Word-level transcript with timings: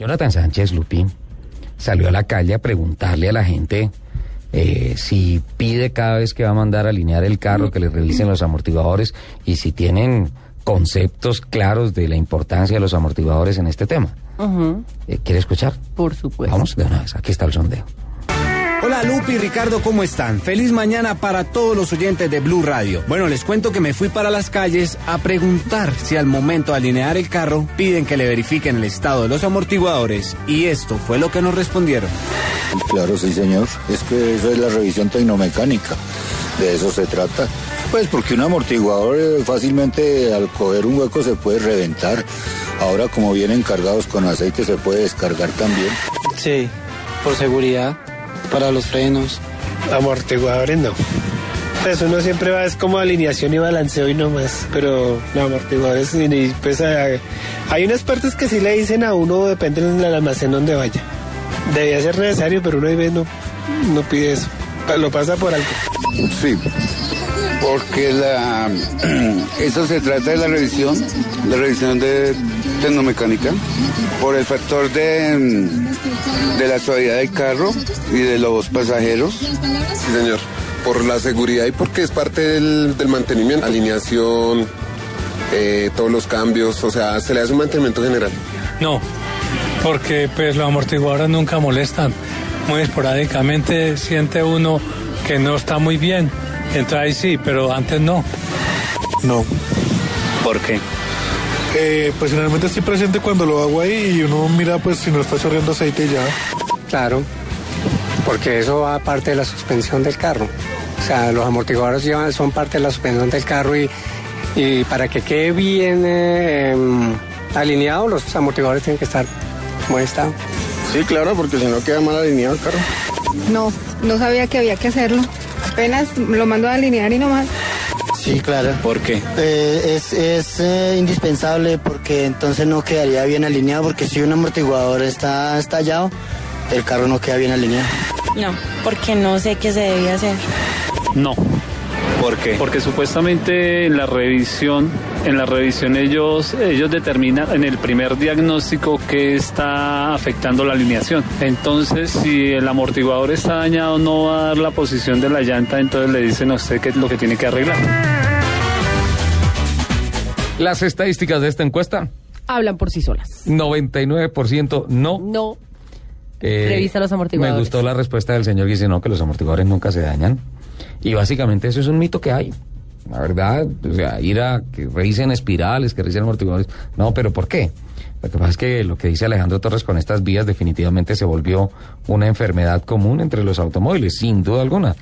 Jonathan 0.00 0.32
Sánchez 0.32 0.72
Lupín 0.72 1.12
salió 1.76 2.08
a 2.08 2.10
la 2.10 2.22
calle 2.22 2.54
a 2.54 2.58
preguntarle 2.58 3.28
a 3.28 3.32
la 3.34 3.44
gente 3.44 3.90
eh, 4.50 4.94
si 4.96 5.42
pide 5.58 5.92
cada 5.92 6.16
vez 6.16 6.32
que 6.32 6.42
va 6.42 6.50
a 6.50 6.54
mandar 6.54 6.86
a 6.86 6.88
alinear 6.88 7.22
el 7.22 7.38
carro 7.38 7.70
que 7.70 7.80
le 7.80 7.90
revisen 7.90 8.26
los 8.26 8.40
amortiguadores 8.40 9.14
y 9.44 9.56
si 9.56 9.72
tienen 9.72 10.30
conceptos 10.64 11.42
claros 11.42 11.92
de 11.92 12.08
la 12.08 12.16
importancia 12.16 12.76
de 12.76 12.80
los 12.80 12.94
amortiguadores 12.94 13.58
en 13.58 13.66
este 13.66 13.86
tema. 13.86 14.14
Eh, 15.06 15.18
¿Quiere 15.22 15.38
escuchar? 15.38 15.74
Por 15.94 16.14
supuesto. 16.14 16.56
Vamos 16.56 16.74
de 16.74 16.84
una 16.84 17.00
vez, 17.02 17.14
aquí 17.14 17.30
está 17.30 17.44
el 17.44 17.52
sondeo. 17.52 17.84
Hola 18.82 19.02
Lupi 19.02 19.32
y 19.32 19.38
Ricardo, 19.38 19.82
¿cómo 19.82 20.02
están? 20.02 20.40
Feliz 20.40 20.72
mañana 20.72 21.14
para 21.14 21.44
todos 21.44 21.76
los 21.76 21.92
oyentes 21.92 22.30
de 22.30 22.40
Blue 22.40 22.62
Radio. 22.62 23.04
Bueno, 23.06 23.26
les 23.26 23.44
cuento 23.44 23.72
que 23.72 23.80
me 23.80 23.92
fui 23.92 24.08
para 24.08 24.30
las 24.30 24.48
calles 24.48 24.96
a 25.06 25.18
preguntar 25.18 25.92
si 25.94 26.16
al 26.16 26.24
momento 26.24 26.72
de 26.72 26.78
alinear 26.78 27.18
el 27.18 27.28
carro 27.28 27.66
piden 27.76 28.06
que 28.06 28.16
le 28.16 28.26
verifiquen 28.26 28.76
el 28.76 28.84
estado 28.84 29.24
de 29.24 29.28
los 29.28 29.44
amortiguadores 29.44 30.34
y 30.46 30.64
esto 30.64 30.96
fue 30.96 31.18
lo 31.18 31.30
que 31.30 31.42
nos 31.42 31.54
respondieron. 31.54 32.08
Claro, 32.88 33.18
sí 33.18 33.34
señor. 33.34 33.68
Es 33.90 34.02
que 34.04 34.36
eso 34.36 34.50
es 34.50 34.58
la 34.58 34.70
revisión 34.70 35.10
tecnomecánica. 35.10 35.94
De 36.58 36.74
eso 36.74 36.90
se 36.90 37.04
trata. 37.04 37.48
Pues 37.90 38.08
porque 38.08 38.32
un 38.32 38.40
amortiguador 38.40 39.18
eh, 39.18 39.44
fácilmente 39.44 40.32
al 40.32 40.48
coger 40.48 40.86
un 40.86 40.98
hueco 40.98 41.22
se 41.22 41.34
puede 41.34 41.58
reventar. 41.58 42.24
Ahora 42.80 43.08
como 43.08 43.34
vienen 43.34 43.62
cargados 43.62 44.06
con 44.06 44.24
aceite 44.24 44.64
se 44.64 44.78
puede 44.78 45.02
descargar 45.02 45.50
también. 45.50 45.90
Sí, 46.38 46.66
por 47.22 47.36
seguridad 47.36 47.98
para 48.50 48.70
los 48.70 48.86
frenos. 48.86 49.40
Amortiguadores 49.92 50.78
no. 50.78 50.92
Pues 51.82 52.02
uno 52.02 52.20
siempre 52.20 52.50
va, 52.50 52.66
es 52.66 52.76
como 52.76 52.98
alineación 52.98 53.54
y 53.54 53.58
balanceo 53.58 54.06
y 54.06 54.14
no 54.14 54.28
más, 54.28 54.66
pero 54.70 55.18
no, 55.34 55.42
amortiguadores, 55.42 56.14
y 56.14 56.54
pues 56.62 56.82
hay, 56.82 57.84
unas 57.84 58.02
partes 58.02 58.34
que 58.34 58.48
sí 58.48 58.60
le 58.60 58.76
dicen 58.76 59.02
a 59.02 59.14
uno, 59.14 59.46
depende 59.46 59.80
del 59.80 60.14
almacén 60.14 60.50
donde 60.50 60.74
vaya. 60.74 61.00
Debía 61.74 62.02
ser 62.02 62.18
necesario, 62.18 62.60
pero 62.62 62.78
uno 62.78 62.88
ahí 62.88 62.96
ve, 62.96 63.10
no, 63.10 63.24
no 63.94 64.02
pide 64.02 64.32
eso, 64.32 64.48
lo 64.98 65.10
pasa 65.10 65.36
por 65.36 65.54
alto. 65.54 65.68
Sí, 66.42 66.58
porque 67.60 68.12
la, 68.12 68.70
eso 69.60 69.86
se 69.86 70.00
trata 70.00 70.30
de 70.30 70.36
la 70.36 70.46
revisión, 70.46 70.96
la 71.48 71.56
revisión 71.56 71.98
de 71.98 72.34
tecnomecánica, 72.82 73.50
por 74.20 74.36
el 74.36 74.44
factor 74.44 74.90
de, 74.92 75.68
de 76.58 76.68
la 76.68 76.78
suavidad 76.78 77.16
del 77.16 77.30
carro 77.32 77.70
y 78.12 78.18
de 78.18 78.38
los 78.38 78.68
pasajeros. 78.68 79.34
Sí, 79.34 80.12
señor, 80.12 80.38
por 80.84 81.04
la 81.04 81.18
seguridad 81.18 81.66
y 81.66 81.72
porque 81.72 82.02
es 82.02 82.10
parte 82.10 82.40
del, 82.40 82.96
del 82.96 83.08
mantenimiento, 83.08 83.66
alineación, 83.66 84.66
eh, 85.52 85.90
todos 85.96 86.10
los 86.10 86.26
cambios, 86.26 86.82
o 86.84 86.90
sea, 86.90 87.20
se 87.20 87.34
le 87.34 87.40
hace 87.40 87.52
un 87.52 87.58
mantenimiento 87.58 88.02
general. 88.02 88.30
No, 88.80 89.00
porque 89.82 90.28
pues 90.34 90.56
los 90.56 90.66
amortiguadores 90.66 91.28
nunca 91.28 91.58
molestan. 91.58 92.12
Muy 92.68 92.82
esporádicamente 92.82 93.96
siente 93.96 94.42
uno 94.42 94.80
que 95.26 95.38
no 95.38 95.56
está 95.56 95.78
muy 95.78 95.96
bien. 95.96 96.30
Entonces 96.74 96.98
ahí 96.98 97.12
sí, 97.12 97.38
pero 97.42 97.72
antes 97.72 98.00
no. 98.00 98.24
No. 99.22 99.44
¿Por 100.44 100.58
qué? 100.60 100.78
Eh, 101.76 102.12
pues 102.18 102.30
generalmente 102.30 102.66
estoy 102.66 102.82
presente 102.82 103.20
cuando 103.20 103.46
lo 103.46 103.62
hago 103.62 103.80
ahí 103.80 104.16
y 104.18 104.22
uno 104.22 104.48
mira 104.48 104.78
pues 104.78 104.98
si 104.98 105.10
no 105.10 105.20
está 105.20 105.38
chorreando 105.38 105.72
aceite 105.72 106.08
ya. 106.08 106.22
Claro, 106.88 107.22
porque 108.26 108.58
eso 108.58 108.80
va 108.80 108.98
parte 108.98 109.30
de 109.30 109.36
la 109.36 109.44
suspensión 109.44 110.02
del 110.02 110.16
carro. 110.16 110.48
O 110.98 111.06
sea, 111.06 111.32
los 111.32 111.46
amortiguadores 111.46 112.04
llevan, 112.04 112.32
son 112.32 112.50
parte 112.50 112.78
de 112.78 112.84
la 112.84 112.90
suspensión 112.90 113.30
del 113.30 113.44
carro 113.44 113.76
y, 113.76 113.88
y 114.56 114.84
para 114.84 115.08
que 115.08 115.20
quede 115.22 115.52
bien 115.52 116.02
eh, 116.04 116.74
alineado, 117.54 118.08
los 118.08 118.34
amortiguadores 118.34 118.82
tienen 118.82 118.98
que 118.98 119.04
estar 119.04 119.24
en 119.24 119.92
buen 119.92 120.04
estado. 120.04 120.32
Sí, 120.92 121.04
claro, 121.04 121.34
porque 121.34 121.58
si 121.58 121.64
no 121.66 121.82
queda 121.84 122.00
mal 122.00 122.16
alineado 122.16 122.54
el 122.54 122.60
carro. 122.60 122.78
No, 123.50 123.72
no 124.02 124.18
sabía 124.18 124.46
que 124.48 124.58
había 124.58 124.76
que 124.76 124.88
hacerlo. 124.88 125.22
Apenas 125.72 126.16
lo 126.18 126.46
mando 126.46 126.68
a 126.68 126.74
alinear 126.74 127.12
y 127.12 127.18
no 127.18 127.28
más. 127.28 127.46
Sí, 128.18 128.40
claro. 128.40 128.72
¿Por 128.82 129.00
qué? 129.00 129.22
Eh, 129.38 129.94
es 129.96 130.12
es 130.12 130.60
eh, 130.60 130.96
indispensable 130.98 131.78
porque 131.78 132.26
entonces 132.26 132.66
no 132.66 132.82
quedaría 132.82 133.24
bien 133.24 133.44
alineado 133.44 133.84
porque 133.84 134.06
si 134.06 134.20
un 134.20 134.32
amortiguador 134.32 135.02
está 135.02 135.58
estallado, 135.58 136.10
el 136.70 136.84
carro 136.84 137.08
no 137.08 137.20
queda 137.20 137.36
bien 137.36 137.52
alineado. 137.52 137.86
No, 138.36 138.54
porque 138.84 139.14
no 139.14 139.38
sé 139.38 139.56
qué 139.56 139.72
se 139.72 139.80
debía 139.80 140.14
hacer. 140.14 140.36
No. 141.14 141.34
¿Por 142.20 142.36
qué? 142.36 142.54
Porque 142.58 142.80
supuestamente 142.80 143.86
en 143.86 143.96
la 143.96 144.06
revisión, 144.06 144.90
en 145.24 145.36
la 145.36 145.46
revisión 145.46 145.96
ellos, 145.96 146.54
ellos 146.54 146.90
determinan 146.90 147.52
en 147.54 147.64
el 147.64 147.78
primer 147.78 148.16
diagnóstico 148.16 148.98
que 149.08 149.34
está 149.34 150.14
afectando 150.14 150.64
la 150.64 150.72
alineación. 150.72 151.24
Entonces, 151.40 152.10
si 152.10 152.52
el 152.52 152.66
amortiguador 152.66 153.30
está 153.30 153.56
dañado, 153.56 153.98
no 153.98 154.24
va 154.24 154.40
a 154.40 154.42
dar 154.48 154.58
la 154.58 154.70
posición 154.70 155.20
de 155.20 155.28
la 155.28 155.40
llanta, 155.42 155.78
entonces 155.80 156.10
le 156.10 156.20
dicen 156.20 156.50
a 156.50 156.54
usted 156.54 156.80
qué 156.80 156.90
es 156.90 156.96
lo 156.96 157.08
que 157.08 157.16
tiene 157.16 157.36
que 157.36 157.46
arreglar. 157.46 157.76
Las 160.58 160.82
estadísticas 160.82 161.40
de 161.40 161.48
esta 161.48 161.62
encuesta, 161.62 162.08
Hablan 162.50 162.76
por 162.78 162.90
sí 162.90 163.00
solas. 163.00 163.46
99% 163.46 164.86
no. 164.88 165.20
No. 165.20 165.56
Eh, 166.40 166.66
Revisa 166.68 166.98
los 166.98 167.12
amortiguadores. 167.12 167.54
Me 167.54 167.60
gustó 167.60 167.80
la 167.80 167.94
respuesta 167.94 168.32
del 168.32 168.44
señor 168.44 168.66
que 168.66 168.72
dice 168.72 168.88
no, 168.88 169.00
que 169.00 169.08
los 169.08 169.20
amortiguadores 169.20 169.66
nunca 169.66 169.92
se 169.92 170.00
dañan. 170.00 170.40
Y 171.00 171.14
básicamente 171.14 171.68
eso 171.68 171.78
es 171.78 171.86
un 171.86 171.98
mito 171.98 172.20
que 172.20 172.32
hay. 172.32 172.52
La 173.08 173.20
verdad, 173.20 173.66
o 173.88 173.94
sea, 173.94 174.20
ir 174.20 174.40
a 174.40 174.62
que 174.72 174.86
revisen 174.86 175.30
espirales, 175.30 175.94
que 175.94 176.02
revisen 176.02 176.22
amortiguadores. 176.22 176.68
No, 176.96 177.14
pero 177.14 177.32
¿por 177.32 177.48
qué? 177.48 177.70
Lo 178.22 178.30
que 178.30 178.38
pasa 178.38 178.50
es 178.50 178.56
que 178.56 178.84
lo 178.84 178.98
que 178.98 179.08
dice 179.08 179.24
Alejandro 179.24 179.60
Torres 179.60 179.82
con 179.82 179.96
estas 179.96 180.22
vías 180.22 180.44
definitivamente 180.44 181.16
se 181.16 181.24
volvió 181.24 181.70
una 182.06 182.26
enfermedad 182.26 182.82
común 182.84 183.20
entre 183.20 183.42
los 183.42 183.58
automóviles, 183.58 184.16
sin 184.18 184.42
duda 184.42 184.60
alguna. 184.62 184.94